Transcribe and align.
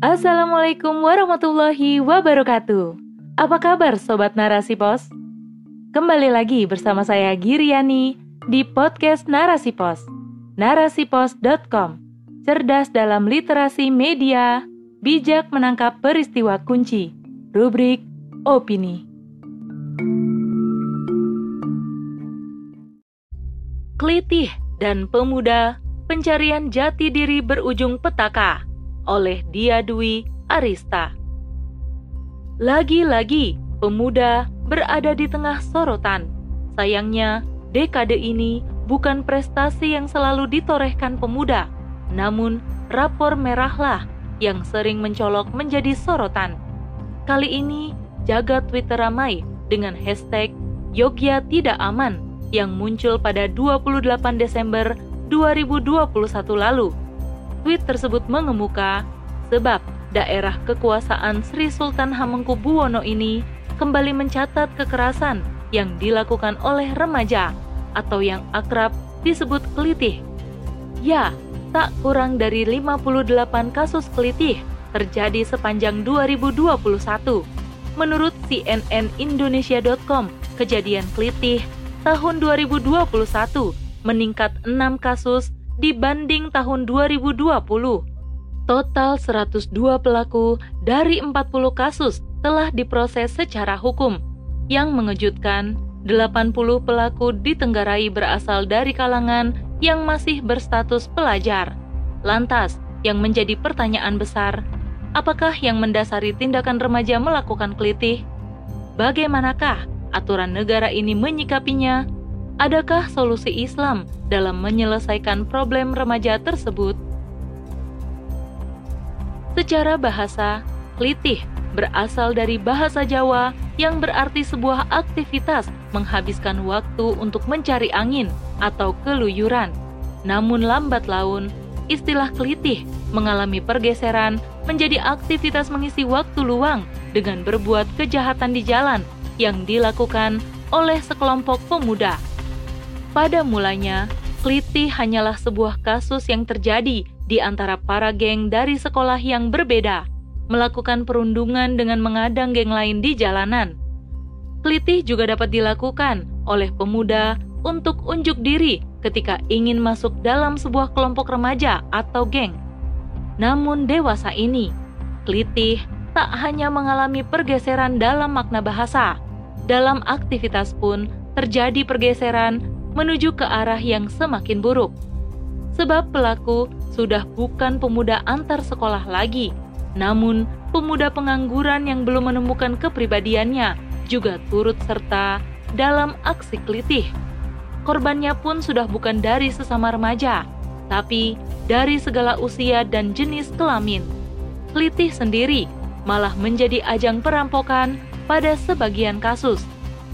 Assalamualaikum 0.00 1.04
warahmatullahi 1.04 2.00
wabarakatuh. 2.00 2.96
Apa 3.36 3.60
kabar 3.60 4.00
sobat 4.00 4.32
Narasi 4.32 4.72
Pos? 4.72 5.12
Kembali 5.92 6.32
lagi 6.32 6.64
bersama 6.64 7.04
saya 7.04 7.36
Giriani 7.36 8.16
di 8.48 8.64
podcast 8.64 9.28
Narasi 9.28 9.76
Pos. 9.76 10.00
Narasipos.com. 10.56 12.00
Cerdas 12.48 12.88
dalam 12.88 13.28
literasi 13.28 13.92
media, 13.92 14.64
bijak 15.04 15.52
menangkap 15.52 16.00
peristiwa 16.00 16.56
kunci. 16.64 17.12
Rubrik 17.52 18.00
opini. 18.48 19.04
Kelitih 24.00 24.69
dan 24.80 25.04
Pemuda, 25.06 25.76
Pencarian 26.08 26.72
Jati 26.72 27.12
Diri 27.12 27.44
Berujung 27.44 28.00
Petaka 28.00 28.64
oleh 29.04 29.44
Dia 29.52 29.84
Dwi 29.84 30.24
Arista. 30.48 31.12
Lagi-lagi, 32.56 33.60
pemuda 33.78 34.48
berada 34.66 35.12
di 35.12 35.28
tengah 35.28 35.60
sorotan. 35.60 36.28
Sayangnya, 36.74 37.44
dekade 37.76 38.16
ini 38.16 38.64
bukan 38.88 39.22
prestasi 39.22 39.94
yang 39.94 40.08
selalu 40.08 40.48
ditorehkan 40.48 41.20
pemuda, 41.20 41.68
namun 42.10 42.58
rapor 42.88 43.36
merahlah 43.36 44.08
yang 44.40 44.64
sering 44.64 44.98
mencolok 45.04 45.52
menjadi 45.52 45.92
sorotan. 45.92 46.56
Kali 47.28 47.48
ini, 47.48 47.92
jagat 48.24 48.68
Twitter 48.72 48.96
ramai 48.96 49.44
dengan 49.68 49.92
hashtag 49.92 50.50
Yogya 50.90 51.44
Tidak 51.46 51.78
Aman 51.78 52.29
yang 52.50 52.74
muncul 52.74 53.18
pada 53.18 53.46
28 53.46 54.02
Desember 54.38 54.94
2021 55.30 56.10
lalu. 56.54 56.90
Tweet 57.62 57.82
tersebut 57.86 58.26
mengemuka 58.26 59.06
sebab 59.50 59.78
daerah 60.10 60.58
kekuasaan 60.66 61.42
Sri 61.46 61.70
Sultan 61.70 62.10
Hamengkubuwono 62.10 63.02
ini 63.06 63.46
kembali 63.78 64.12
mencatat 64.12 64.68
kekerasan 64.74 65.42
yang 65.70 65.94
dilakukan 66.02 66.58
oleh 66.66 66.90
remaja 66.98 67.54
atau 67.94 68.18
yang 68.18 68.42
akrab 68.50 68.90
disebut 69.22 69.62
kelitih. 69.78 70.18
Ya, 71.00 71.32
tak 71.70 71.94
kurang 72.02 72.36
dari 72.36 72.66
58 72.66 73.70
kasus 73.70 74.10
kelitih 74.12 74.58
terjadi 74.90 75.46
sepanjang 75.46 76.02
2021. 76.02 77.46
Menurut 77.94 78.34
cnnindonesia.com, 78.50 80.30
kejadian 80.58 81.06
kelitih 81.14 81.62
tahun 82.00 82.40
2021 82.40 83.04
meningkat 84.08 84.56
6 84.64 84.72
kasus 84.96 85.52
dibanding 85.76 86.48
tahun 86.48 86.88
2020. 86.88 87.36
Total 88.64 89.12
102 89.18 89.68
pelaku 90.00 90.56
dari 90.80 91.20
40 91.20 91.34
kasus 91.76 92.24
telah 92.40 92.72
diproses 92.72 93.36
secara 93.36 93.76
hukum. 93.76 94.16
Yang 94.72 94.88
mengejutkan, 94.96 95.76
80 96.08 96.80
pelaku 96.80 97.36
ditenggarai 97.36 98.08
berasal 98.08 98.64
dari 98.64 98.96
kalangan 98.96 99.52
yang 99.84 100.08
masih 100.08 100.40
berstatus 100.40 101.10
pelajar. 101.12 101.76
Lantas, 102.24 102.80
yang 103.04 103.20
menjadi 103.20 103.56
pertanyaan 103.60 104.16
besar, 104.16 104.64
apakah 105.12 105.52
yang 105.56 105.76
mendasari 105.76 106.32
tindakan 106.32 106.80
remaja 106.80 107.20
melakukan 107.20 107.76
kelitih? 107.76 108.24
Bagaimanakah 108.96 109.89
aturan 110.10 110.54
negara 110.54 110.90
ini 110.90 111.14
menyikapinya? 111.14 112.06
Adakah 112.60 113.08
solusi 113.08 113.48
Islam 113.64 114.04
dalam 114.28 114.60
menyelesaikan 114.60 115.48
problem 115.48 115.96
remaja 115.96 116.36
tersebut? 116.36 116.92
Secara 119.56 119.96
bahasa, 119.96 120.60
klitih 121.00 121.40
berasal 121.72 122.34
dari 122.36 122.58
bahasa 122.58 123.06
Jawa 123.06 123.56
yang 123.78 124.02
berarti 124.02 124.44
sebuah 124.44 124.90
aktivitas 124.92 125.70
menghabiskan 125.96 126.62
waktu 126.66 127.16
untuk 127.16 127.46
mencari 127.48 127.88
angin 127.96 128.28
atau 128.60 128.92
keluyuran. 129.06 129.72
Namun 130.26 130.60
lambat 130.66 131.08
laun, 131.08 131.48
istilah 131.88 132.28
klitih 132.36 132.84
mengalami 133.10 133.58
pergeseran 133.58 134.36
menjadi 134.68 135.00
aktivitas 135.00 135.72
mengisi 135.72 136.04
waktu 136.04 136.44
luang 136.44 136.84
dengan 137.16 137.42
berbuat 137.42 137.88
kejahatan 137.98 138.54
di 138.54 138.62
jalan 138.62 139.02
yang 139.40 139.64
dilakukan 139.64 140.44
oleh 140.68 141.00
sekelompok 141.00 141.56
pemuda. 141.72 142.20
Pada 143.16 143.40
mulanya, 143.40 144.06
Kliti 144.40 144.88
hanyalah 144.88 145.36
sebuah 145.36 145.84
kasus 145.84 146.24
yang 146.32 146.48
terjadi 146.48 147.04
di 147.04 147.38
antara 147.44 147.76
para 147.76 148.08
geng 148.08 148.48
dari 148.48 148.80
sekolah 148.80 149.20
yang 149.20 149.52
berbeda, 149.52 150.08
melakukan 150.48 151.04
perundungan 151.04 151.76
dengan 151.76 152.00
mengadang 152.00 152.56
geng 152.56 152.72
lain 152.72 153.04
di 153.04 153.12
jalanan. 153.12 153.76
Klitih 154.64 155.04
juga 155.04 155.28
dapat 155.28 155.52
dilakukan 155.52 156.24
oleh 156.48 156.72
pemuda 156.72 157.36
untuk 157.68 158.00
unjuk 158.08 158.40
diri 158.40 158.80
ketika 159.04 159.36
ingin 159.52 159.76
masuk 159.76 160.16
dalam 160.24 160.56
sebuah 160.56 160.96
kelompok 160.96 161.28
remaja 161.28 161.84
atau 161.92 162.24
geng. 162.24 162.56
Namun 163.36 163.84
dewasa 163.84 164.32
ini, 164.32 164.72
klitih 165.28 165.84
tak 166.16 166.32
hanya 166.32 166.72
mengalami 166.72 167.20
pergeseran 167.20 168.00
dalam 168.00 168.32
makna 168.32 168.64
bahasa, 168.64 169.20
dalam 169.70 170.02
aktivitas 170.10 170.74
pun 170.74 171.06
terjadi 171.38 171.86
pergeseran 171.86 172.58
menuju 172.98 173.38
ke 173.38 173.46
arah 173.46 173.78
yang 173.78 174.10
semakin 174.10 174.58
buruk. 174.58 174.90
Sebab 175.78 176.10
pelaku 176.10 176.66
sudah 176.90 177.22
bukan 177.38 177.78
pemuda 177.78 178.26
antar 178.26 178.58
sekolah 178.58 179.06
lagi, 179.06 179.54
namun 179.94 180.42
pemuda 180.74 181.06
pengangguran 181.06 181.86
yang 181.86 182.02
belum 182.02 182.34
menemukan 182.34 182.74
kepribadiannya 182.74 183.78
juga 184.10 184.42
turut 184.50 184.74
serta 184.90 185.38
dalam 185.78 186.18
aksi 186.26 186.58
kelitih. 186.66 187.06
Korbannya 187.86 188.34
pun 188.42 188.58
sudah 188.58 188.90
bukan 188.90 189.22
dari 189.22 189.54
sesama 189.54 189.94
remaja, 189.94 190.42
tapi 190.90 191.38
dari 191.70 192.02
segala 192.02 192.34
usia 192.42 192.82
dan 192.82 193.14
jenis 193.14 193.54
kelamin. 193.54 194.02
Kelitih 194.74 195.14
sendiri 195.14 195.70
malah 196.02 196.34
menjadi 196.34 196.82
ajang 196.90 197.22
perampokan 197.22 198.09
pada 198.30 198.54
sebagian 198.54 199.18
kasus. 199.18 199.58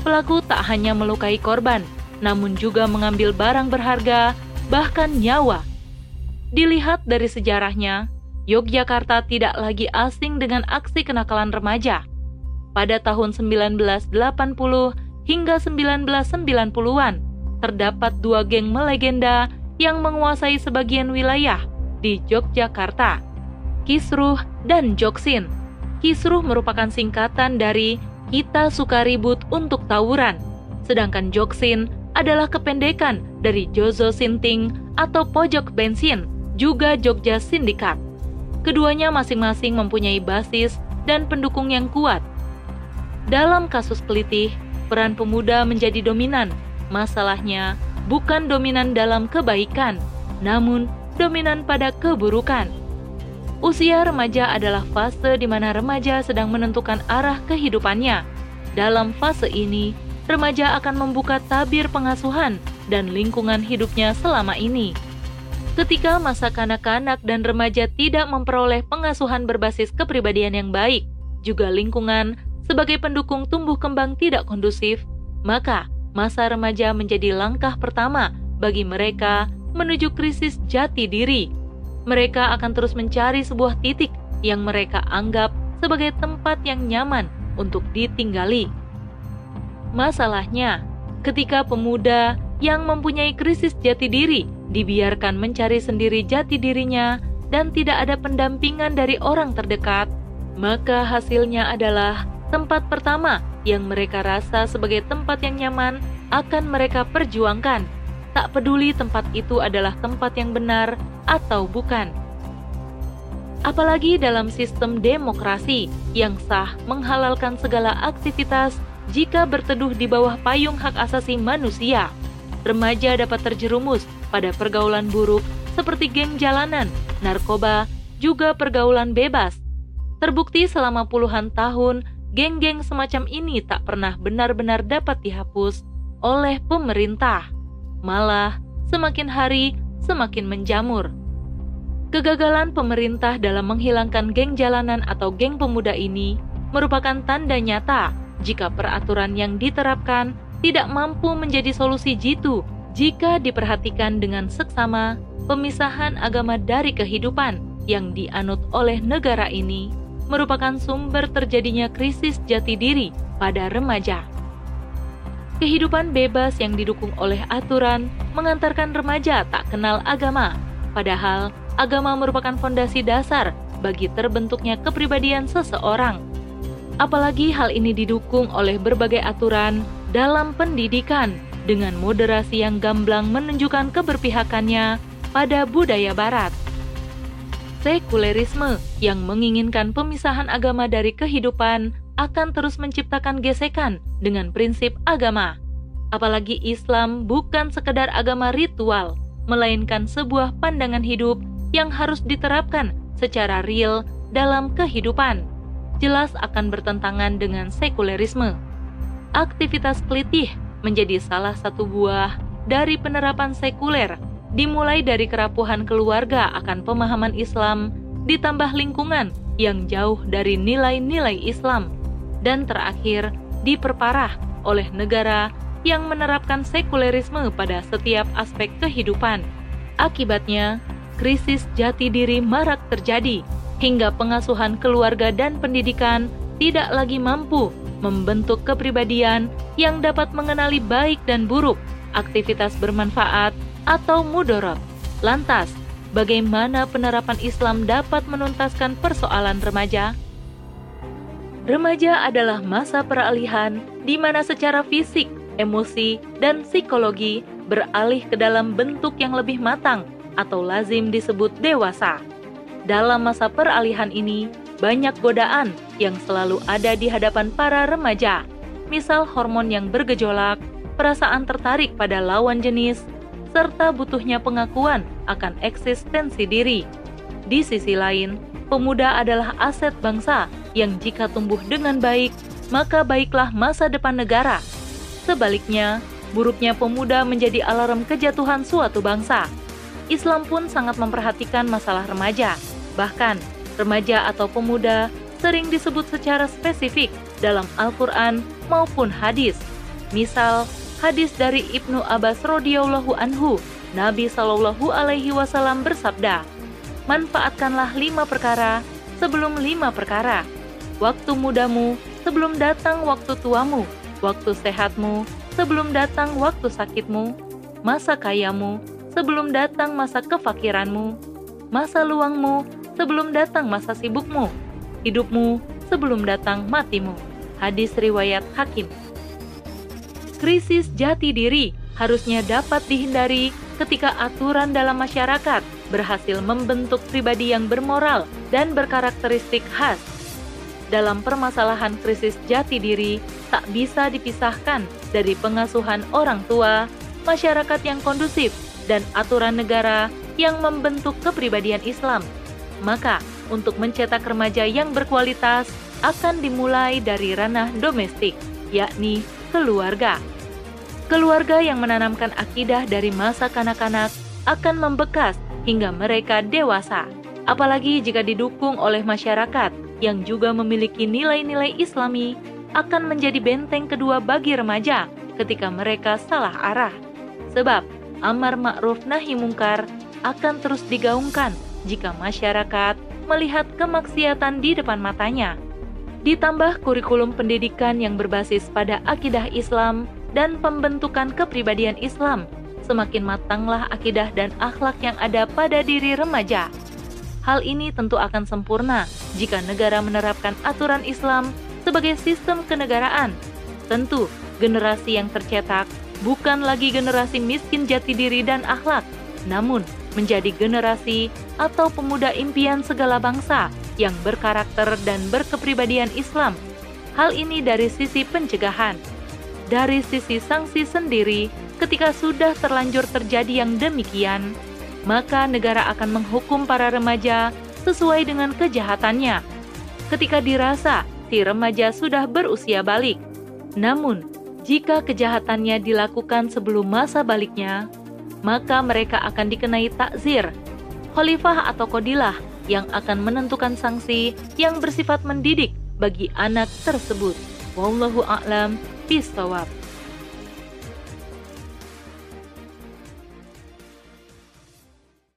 Pelaku 0.01 0.41
tak 0.41 0.65
hanya 0.73 0.97
melukai 0.97 1.37
korban, 1.37 1.85
namun 2.25 2.57
juga 2.57 2.89
mengambil 2.89 3.37
barang 3.37 3.69
berharga, 3.69 4.33
bahkan 4.73 5.21
nyawa. 5.21 5.61
Dilihat 6.49 7.05
dari 7.05 7.29
sejarahnya, 7.29 8.09
Yogyakarta 8.49 9.27
tidak 9.29 9.53
lagi 9.61 9.91
asing 9.93 10.41
dengan 10.41 10.65
aksi 10.71 11.05
kenakalan 11.05 11.53
remaja. 11.53 12.09
Pada 12.73 12.97
tahun 13.03 13.37
1980 13.37 14.09
hingga 15.27 15.57
1990-an, 15.61 17.15
terdapat 17.61 18.13
dua 18.23 18.47
geng 18.47 18.71
melegenda 18.71 19.51
yang 19.77 20.01
menguasai 20.01 20.57
sebagian 20.57 21.13
wilayah 21.13 21.61
di 22.01 22.23
Yogyakarta, 22.31 23.21
Kisruh 23.85 24.41
dan 24.65 24.95
Joksin. 24.95 25.51
Kisruh 25.99 26.45
merupakan 26.45 26.87
singkatan 26.87 27.59
dari 27.59 27.99
Kita 28.27 28.75
Suka 28.75 29.07
Ribut 29.07 29.39
untuk 29.55 29.87
Tawuran, 29.87 30.35
sedangkan 30.83 31.31
Joksin 31.31 31.87
adalah 32.19 32.51
kependekan 32.51 33.23
dari 33.39 33.71
Jozo 33.71 34.11
Sinting 34.11 34.75
atau 34.99 35.23
pojok 35.23 35.71
bensin, 35.71 36.27
juga 36.59 36.99
Jogja 36.99 37.39
Sindikat. 37.39 37.95
Keduanya 38.67 39.15
masing-masing 39.15 39.79
mempunyai 39.79 40.19
basis 40.19 40.83
dan 41.07 41.31
pendukung 41.31 41.71
yang 41.71 41.87
kuat. 41.87 42.19
Dalam 43.31 43.71
kasus 43.71 44.03
pelitih, 44.03 44.51
peran 44.91 45.15
pemuda 45.15 45.63
menjadi 45.63 46.03
dominan. 46.03 46.51
Masalahnya 46.91 47.79
bukan 48.11 48.51
dominan 48.51 48.91
dalam 48.91 49.31
kebaikan, 49.31 50.03
namun 50.43 50.91
dominan 51.15 51.63
pada 51.63 51.95
keburukan. 51.95 52.67
Usia 53.65 54.05
remaja 54.05 54.53
adalah 54.53 54.85
fase 54.93 55.41
di 55.41 55.49
mana 55.49 55.73
remaja 55.73 56.21
sedang 56.21 56.53
menentukan 56.53 57.01
arah 57.09 57.41
kehidupannya. 57.49 58.21
Dalam 58.77 59.17
fase 59.17 59.49
ini, 59.49 59.97
remaja 60.29 60.77
akan 60.77 61.09
membuka 61.09 61.41
tabir 61.49 61.89
pengasuhan 61.89 62.61
dan 62.93 63.09
lingkungan 63.09 63.65
hidupnya 63.65 64.13
selama 64.21 64.53
ini. 64.61 64.93
Ketika 65.77 66.21
masa 66.21 66.53
kanak-kanak 66.53 67.21
dan 67.25 67.45
remaja 67.45 67.89
tidak 67.89 68.29
memperoleh 68.29 68.85
pengasuhan 68.85 69.45
berbasis 69.49 69.93
kepribadian 69.93 70.57
yang 70.57 70.71
baik, 70.73 71.05
juga 71.41 71.69
lingkungan 71.73 72.37
sebagai 72.65 73.01
pendukung 73.01 73.49
tumbuh 73.49 73.77
kembang 73.77 74.17
tidak 74.21 74.45
kondusif, 74.45 75.05
maka 75.45 75.89
masa 76.13 76.49
remaja 76.49 76.93
menjadi 76.93 77.33
langkah 77.33 77.77
pertama 77.77 78.33
bagi 78.57 78.85
mereka 78.85 79.49
menuju 79.77 80.13
krisis 80.17 80.57
jati 80.65 81.05
diri. 81.05 81.66
Mereka 82.07 82.55
akan 82.59 82.71
terus 82.73 82.95
mencari 82.95 83.43
sebuah 83.43 83.83
titik 83.83 84.15
yang 84.41 84.63
mereka 84.63 85.03
anggap 85.11 85.51
sebagai 85.83 86.15
tempat 86.23 86.63
yang 86.63 86.87
nyaman 86.87 87.27
untuk 87.59 87.83
ditinggali. 87.91 88.71
Masalahnya, 89.91 90.87
ketika 91.27 91.67
pemuda 91.67 92.39
yang 92.63 92.87
mempunyai 92.87 93.35
krisis 93.35 93.75
jati 93.83 94.07
diri 94.07 94.47
dibiarkan 94.71 95.35
mencari 95.37 95.83
sendiri 95.83 96.23
jati 96.27 96.59
dirinya, 96.59 97.19
dan 97.51 97.71
tidak 97.71 98.07
ada 98.07 98.19
pendampingan 98.19 98.99
dari 98.99 99.19
orang 99.23 99.55
terdekat, 99.55 100.11
maka 100.59 101.07
hasilnya 101.07 101.71
adalah 101.71 102.27
tempat 102.51 102.87
pertama 102.91 103.43
yang 103.67 103.87
mereka 103.87 104.23
rasa 104.23 104.67
sebagai 104.67 105.03
tempat 105.07 105.43
yang 105.43 105.59
nyaman 105.59 106.03
akan 106.35 106.67
mereka 106.67 107.07
perjuangkan. 107.07 107.87
Tak 108.37 108.53
peduli 108.53 108.93
tempat 108.93 109.25
itu 109.33 109.65
adalah 109.65 109.97
tempat 110.05 110.37
yang 110.37 110.53
benar 110.53 111.01
atau 111.25 111.65
bukan. 111.65 112.13
Apalagi 113.65 114.21
dalam 114.21 114.53
sistem 114.53 115.01
demokrasi 115.01 115.89
yang 116.13 116.37
sah 116.45 116.77
menghalalkan 116.85 117.57
segala 117.57 117.97
aktivitas 118.05 118.77
jika 119.09 119.49
berteduh 119.49 119.97
di 119.97 120.05
bawah 120.05 120.37
payung 120.45 120.77
hak 120.77 121.01
asasi 121.01 121.41
manusia. 121.41 122.13
Remaja 122.61 123.17
dapat 123.17 123.41
terjerumus 123.41 124.05
pada 124.29 124.53
pergaulan 124.53 125.09
buruk 125.09 125.41
seperti 125.73 126.05
geng 126.13 126.37
jalanan, 126.37 126.93
narkoba, 127.25 127.89
juga 128.21 128.53
pergaulan 128.53 129.17
bebas. 129.17 129.57
Terbukti 130.21 130.69
selama 130.69 131.09
puluhan 131.09 131.49
tahun, 131.57 132.05
geng-geng 132.37 132.85
semacam 132.85 133.25
ini 133.33 133.65
tak 133.65 133.89
pernah 133.89 134.21
benar-benar 134.21 134.85
dapat 134.85 135.25
dihapus 135.25 135.81
oleh 136.21 136.61
pemerintah. 136.69 137.56
Malah, 138.05 138.61
semakin 138.89 139.29
hari 139.29 139.77
semakin 140.05 140.47
menjamur. 140.47 141.11
Kegagalan 142.15 142.71
pemerintah 142.71 143.37
dalam 143.37 143.69
menghilangkan 143.75 144.31
geng 144.31 144.55
jalanan 144.55 145.03
atau 145.11 145.35
geng 145.35 145.59
pemuda 145.59 145.91
ini 145.93 146.39
merupakan 146.71 147.19
tanda 147.27 147.59
nyata 147.59 148.15
jika 148.47 148.71
peraturan 148.71 149.35
yang 149.35 149.59
diterapkan 149.59 150.37
tidak 150.63 150.87
mampu 150.87 151.35
menjadi 151.35 151.75
solusi 151.75 152.15
jitu 152.15 152.63
jika 152.97 153.43
diperhatikan 153.43 154.23
dengan 154.23 154.49
seksama 154.49 155.19
pemisahan 155.51 156.17
agama 156.17 156.57
dari 156.57 156.95
kehidupan 156.95 157.61
yang 157.91 158.15
dianut 158.15 158.59
oleh 158.73 158.99
negara 159.03 159.51
ini 159.51 159.93
merupakan 160.27 160.75
sumber 160.79 161.31
terjadinya 161.31 161.87
krisis 161.87 162.43
jati 162.51 162.75
diri 162.75 163.15
pada 163.39 163.71
remaja. 163.71 164.27
Kehidupan 165.57 166.13
bebas 166.13 166.61
yang 166.61 166.77
didukung 166.77 167.17
oleh 167.17 167.41
aturan 167.49 168.13
mengantarkan 168.37 168.93
remaja 168.93 169.49
tak 169.49 169.65
kenal 169.73 170.05
agama, 170.05 170.53
padahal 170.93 171.49
agama 171.81 172.13
merupakan 172.13 172.53
fondasi 172.61 173.01
dasar 173.01 173.57
bagi 173.81 174.13
terbentuknya 174.13 174.77
kepribadian 174.77 175.49
seseorang. 175.49 176.21
Apalagi 177.01 177.57
hal 177.57 177.73
ini 177.73 177.97
didukung 177.97 178.53
oleh 178.53 178.77
berbagai 178.77 179.25
aturan 179.25 179.81
dalam 180.13 180.53
pendidikan 180.53 181.33
dengan 181.65 181.97
moderasi 182.05 182.61
yang 182.61 182.77
gamblang 182.77 183.33
menunjukkan 183.33 183.97
keberpihakannya 183.97 185.01
pada 185.33 185.65
budaya 185.65 186.13
Barat. 186.13 186.53
Sekulerisme 187.81 188.77
yang 189.01 189.25
menginginkan 189.25 189.97
pemisahan 189.97 190.53
agama 190.53 190.85
dari 190.85 191.17
kehidupan 191.17 191.97
akan 192.17 192.53
terus 192.53 192.81
menciptakan 192.81 193.45
gesekan 193.45 194.01
dengan 194.25 194.53
prinsip 194.53 194.97
agama. 195.05 195.61
Apalagi 196.13 196.61
Islam 196.65 197.29
bukan 197.29 197.69
sekedar 197.69 198.09
agama 198.13 198.53
ritual, 198.53 199.19
melainkan 199.47 200.09
sebuah 200.09 200.57
pandangan 200.59 201.03
hidup 201.03 201.41
yang 201.75 201.93
harus 201.93 202.23
diterapkan 202.25 202.95
secara 203.19 203.63
real 203.67 204.07
dalam 204.31 204.73
kehidupan. 204.75 205.45
Jelas 206.01 206.33
akan 206.41 206.69
bertentangan 206.69 207.41
dengan 207.41 207.73
sekulerisme. 207.73 208.53
Aktivitas 209.33 210.05
kelitih 210.07 210.53
menjadi 210.85 211.21
salah 211.21 211.57
satu 211.57 211.89
buah 211.89 212.37
dari 212.69 213.01
penerapan 213.01 213.57
sekuler 213.57 214.17
dimulai 214.53 215.03
dari 215.03 215.27
kerapuhan 215.27 215.85
keluarga 215.89 216.53
akan 216.57 216.85
pemahaman 216.85 217.35
Islam, 217.37 217.93
ditambah 218.29 218.73
lingkungan 218.77 219.33
yang 219.57 219.89
jauh 219.89 220.21
dari 220.29 220.55
nilai-nilai 220.61 221.37
Islam, 221.41 221.96
dan 222.47 222.63
terakhir 222.71 223.35
diperparah 223.67 224.39
oleh 224.63 224.87
negara 224.95 225.51
yang 225.83 226.07
menerapkan 226.07 226.63
sekulerisme 226.63 227.51
pada 227.59 227.83
setiap 227.91 228.27
aspek 228.39 228.71
kehidupan. 228.79 229.43
Akibatnya, 229.99 230.79
krisis 231.19 231.67
jati 231.75 232.07
diri 232.07 232.39
marak 232.39 232.79
terjadi, 232.95 233.43
hingga 233.83 234.15
pengasuhan 234.15 234.79
keluarga 234.79 235.35
dan 235.35 235.59
pendidikan 235.59 236.31
tidak 236.63 236.87
lagi 236.95 237.19
mampu 237.19 237.75
membentuk 238.05 238.63
kepribadian 238.63 239.49
yang 239.81 240.05
dapat 240.05 240.29
mengenali 240.37 240.79
baik 240.79 241.19
dan 241.25 241.49
buruk, 241.49 241.81
aktivitas 242.13 242.77
bermanfaat, 242.77 243.57
atau 243.89 244.21
mudorot. 244.21 244.77
Lantas, 245.25 245.73
bagaimana 246.13 246.85
penerapan 246.85 247.41
Islam 247.41 247.89
dapat 247.89 248.27
menuntaskan 248.29 249.01
persoalan 249.01 249.63
remaja? 249.65 250.13
Remaja 251.67 252.23
adalah 252.23 252.63
masa 252.63 253.03
peralihan 253.03 253.83
di 254.07 254.15
mana 254.15 254.47
secara 254.47 254.87
fisik, 254.87 255.27
emosi, 255.59 256.23
dan 256.39 256.63
psikologi 256.63 257.43
beralih 257.67 258.23
ke 258.23 258.39
dalam 258.39 258.79
bentuk 258.79 259.19
yang 259.19 259.35
lebih 259.35 259.59
matang 259.59 260.07
atau 260.39 260.63
lazim 260.63 261.11
disebut 261.11 261.51
dewasa. 261.59 262.23
Dalam 262.87 263.27
masa 263.27 263.51
peralihan 263.51 264.15
ini, 264.15 264.47
banyak 264.79 265.19
godaan 265.19 265.75
yang 265.99 266.15
selalu 266.23 266.63
ada 266.71 266.95
di 266.95 267.11
hadapan 267.11 267.51
para 267.51 267.83
remaja, 267.91 268.47
misal 268.87 269.27
hormon 269.27 269.67
yang 269.67 269.91
bergejolak, 269.91 270.63
perasaan 270.95 271.51
tertarik 271.51 271.99
pada 271.99 272.23
lawan 272.23 272.63
jenis, 272.63 273.03
serta 273.51 273.91
butuhnya 273.91 274.39
pengakuan 274.39 275.03
akan 275.27 275.59
eksistensi 275.67 276.47
diri. 276.47 276.87
Di 277.47 277.63
sisi 277.63 277.95
lain, 277.95 278.39
pemuda 278.67 279.23
adalah 279.23 279.55
aset 279.63 279.95
bangsa 280.03 280.51
yang 280.75 280.99
jika 280.99 281.31
tumbuh 281.31 281.63
dengan 281.71 282.03
baik, 282.03 282.35
maka 282.75 283.07
baiklah 283.07 283.55
masa 283.55 283.87
depan 283.87 284.19
negara. 284.19 284.59
Sebaliknya, 285.23 286.03
buruknya 286.35 286.75
pemuda 286.75 287.23
menjadi 287.23 287.63
alarm 287.63 288.03
kejatuhan 288.07 288.67
suatu 288.67 288.99
bangsa. 288.99 289.47
Islam 290.11 290.47
pun 290.47 290.67
sangat 290.71 290.99
memperhatikan 290.99 291.67
masalah 291.67 292.07
remaja. 292.07 292.59
Bahkan, 292.99 293.39
remaja 293.79 294.27
atau 294.31 294.47
pemuda 294.51 295.11
sering 295.39 295.71
disebut 295.71 296.07
secara 296.11 296.51
spesifik 296.51 297.11
dalam 297.39 297.67
Al-Quran 297.79 298.43
maupun 298.67 299.11
hadis. 299.11 299.55
Misal, 300.11 300.67
hadis 301.03 301.35
dari 301.35 301.63
Ibnu 301.75 302.03
Abbas 302.07 302.43
radhiyallahu 302.43 303.19
anhu, 303.19 303.59
Nabi 303.95 304.31
Shallallahu 304.31 304.91
alaihi 304.91 305.35
wasallam 305.35 305.83
bersabda, 305.83 306.43
"Manfaatkanlah 307.07 307.95
lima 307.95 308.27
perkara 308.27 308.83
sebelum 309.23 309.59
lima 309.59 309.95
perkara. 309.95 310.43
Waktu 310.99 311.33
mudamu 311.39 311.95
sebelum 312.27 312.59
datang 312.59 313.07
waktu 313.07 313.39
tuamu, 313.39 313.87
waktu 314.21 314.51
sehatmu 314.53 315.23
sebelum 315.55 315.95
datang 315.95 316.35
waktu 316.37 316.67
sakitmu, 316.69 317.33
masa 317.87 318.19
kayamu 318.19 318.83
sebelum 319.17 319.55
datang 319.55 319.95
masa 319.97 320.21
kefakiranmu, 320.21 321.17
masa 321.73 322.05
luangmu 322.05 322.67
sebelum 322.99 323.33
datang 323.33 323.69
masa 323.71 323.95
sibukmu, 323.95 324.51
hidupmu 325.07 325.63
sebelum 325.89 326.27
datang 326.27 326.67
matimu." 326.69 327.15
Hadis 327.57 327.97
riwayat 327.97 328.45
Hakim 328.53 328.85
krisis 330.37 330.93
jati 330.93 331.33
diri 331.33 331.73
harusnya 331.97 332.45
dapat 332.45 332.85
dihindari 332.87 333.51
ketika 333.81 334.13
aturan 334.21 334.77
dalam 334.77 335.01
masyarakat 335.01 335.65
berhasil 335.89 336.43
membentuk 336.43 336.99
pribadi 337.11 337.55
yang 337.55 337.71
bermoral 337.71 338.27
dan 338.51 338.75
berkarakteristik 338.75 339.63
khas. 339.75 339.99
Dalam 340.87 341.19
permasalahan 341.23 341.99
krisis 341.99 342.39
jati 342.47 342.79
diri, 342.79 343.19
tak 343.51 343.67
bisa 343.75 344.07
dipisahkan 344.07 344.87
dari 345.11 345.35
pengasuhan 345.39 346.07
orang 346.15 346.43
tua, 346.47 346.87
masyarakat 347.27 347.81
yang 347.83 347.99
kondusif, 348.07 348.55
dan 348.87 349.03
aturan 349.19 349.59
negara 349.59 350.07
yang 350.39 350.63
membentuk 350.63 351.19
kepribadian 351.27 351.83
Islam. 351.83 352.23
Maka, 352.87 353.19
untuk 353.51 353.75
mencetak 353.83 354.23
remaja 354.23 354.63
yang 354.63 354.95
berkualitas 354.95 355.67
akan 356.07 356.39
dimulai 356.39 357.03
dari 357.03 357.35
ranah 357.35 357.73
domestik, 357.83 358.37
yakni 358.71 359.27
keluarga. 359.51 360.23
Keluarga 361.07 361.63
yang 361.63 361.79
menanamkan 361.79 362.35
akidah 362.35 362.83
dari 362.87 363.15
masa 363.15 363.47
kanak-kanak 363.47 364.11
akan 364.47 364.77
membekas 364.79 365.39
hingga 365.67 365.91
mereka 365.91 366.41
dewasa, 366.41 367.11
apalagi 367.45 367.99
jika 368.01 368.23
didukung 368.23 368.79
oleh 368.79 369.03
masyarakat 369.03 369.75
yang 369.99 370.23
juga 370.23 370.55
memiliki 370.55 371.05
nilai-nilai 371.05 371.75
Islami 371.77 372.39
akan 372.73 373.11
menjadi 373.11 373.43
benteng 373.43 373.91
kedua 373.91 374.23
bagi 374.23 374.55
remaja 374.55 375.11
ketika 375.37 375.69
mereka 375.69 376.17
salah 376.17 376.55
arah. 376.63 376.95
Sebab 377.53 377.83
amar 378.23 378.55
ma'ruf 378.57 379.05
nahi 379.05 379.35
mungkar 379.35 379.85
akan 380.25 380.63
terus 380.63 380.81
digaungkan 380.89 381.53
jika 381.85 382.15
masyarakat 382.17 382.97
melihat 383.27 383.67
kemaksiatan 383.77 384.63
di 384.63 384.79
depan 384.79 385.03
matanya 385.03 385.59
ditambah 386.27 386.83
kurikulum 386.83 387.31
pendidikan 387.31 388.03
yang 388.03 388.19
berbasis 388.19 388.67
pada 388.75 388.99
akidah 389.07 389.47
Islam 389.55 390.11
dan 390.35 390.59
pembentukan 390.59 391.31
kepribadian 391.31 391.95
Islam, 392.03 392.51
semakin 392.87 393.27
matanglah 393.27 393.91
akidah 393.91 394.31
dan 394.33 394.55
akhlak 394.63 394.95
yang 395.03 395.19
ada 395.19 395.45
pada 395.51 395.83
diri 395.83 396.15
remaja. 396.15 396.71
Hal 397.43 397.63
ini 397.67 397.91
tentu 397.91 398.19
akan 398.19 398.47
sempurna 398.47 399.11
jika 399.39 399.59
negara 399.67 399.99
menerapkan 399.99 400.55
aturan 400.63 401.03
Islam 401.03 401.51
sebagai 401.83 402.15
sistem 402.19 402.63
kenegaraan. 402.67 403.35
Tentu, 403.87 404.27
generasi 404.63 405.19
yang 405.19 405.31
tercetak 405.31 405.87
bukan 406.27 406.65
lagi 406.65 406.91
generasi 406.95 407.43
miskin 407.43 407.85
jati 407.85 408.17
diri 408.17 408.41
dan 408.43 408.65
akhlak, 408.67 409.05
namun 409.47 409.85
menjadi 410.17 410.49
generasi 410.57 411.29
atau 411.61 411.93
pemuda 411.93 412.33
impian 412.33 412.81
segala 412.81 413.21
bangsa 413.21 413.69
yang 414.01 414.17
berkarakter 414.25 414.97
dan 415.05 415.21
berkepribadian 415.29 416.09
Islam. 416.17 416.57
Hal 417.17 417.33
ini 417.33 417.65
dari 417.65 417.89
sisi 417.89 418.25
pencegahan. 418.25 418.97
Dari 419.67 419.99
sisi 420.05 420.39
sanksi 420.39 420.87
sendiri, 420.87 421.51
ketika 421.77 422.13
sudah 422.13 422.53
terlanjur 422.57 423.05
terjadi 423.09 423.65
yang 423.65 423.77
demikian, 423.77 424.57
maka 425.07 425.47
negara 425.47 425.87
akan 425.95 426.21
menghukum 426.21 426.67
para 426.67 426.91
remaja 426.91 427.55
sesuai 427.87 428.27
dengan 428.27 428.51
kejahatannya. 428.57 429.41
Ketika 430.11 430.43
dirasa 430.43 431.07
si 431.31 431.43
remaja 431.43 431.95
sudah 431.95 432.27
berusia 432.27 432.83
balik, 432.83 433.19
namun 433.79 434.27
jika 434.67 434.99
kejahatannya 435.05 435.79
dilakukan 435.79 436.51
sebelum 436.51 436.91
masa 436.91 437.23
baliknya, 437.23 437.87
maka 438.43 438.83
mereka 438.83 439.23
akan 439.23 439.47
dikenai 439.47 439.91
takzir, 439.95 440.51
khalifah 441.15 441.71
atau 441.71 441.87
kodilah 441.87 442.35
yang 442.67 442.87
akan 442.91 443.23
menentukan 443.23 443.79
sanksi 443.79 444.35
yang 444.59 444.83
bersifat 444.83 445.23
mendidik 445.23 445.71
bagi 446.03 446.31
anak 446.35 446.67
tersebut. 446.83 447.39
Wallahu 447.79 448.27
a'lam 448.27 448.75
bishawab. 449.07 449.76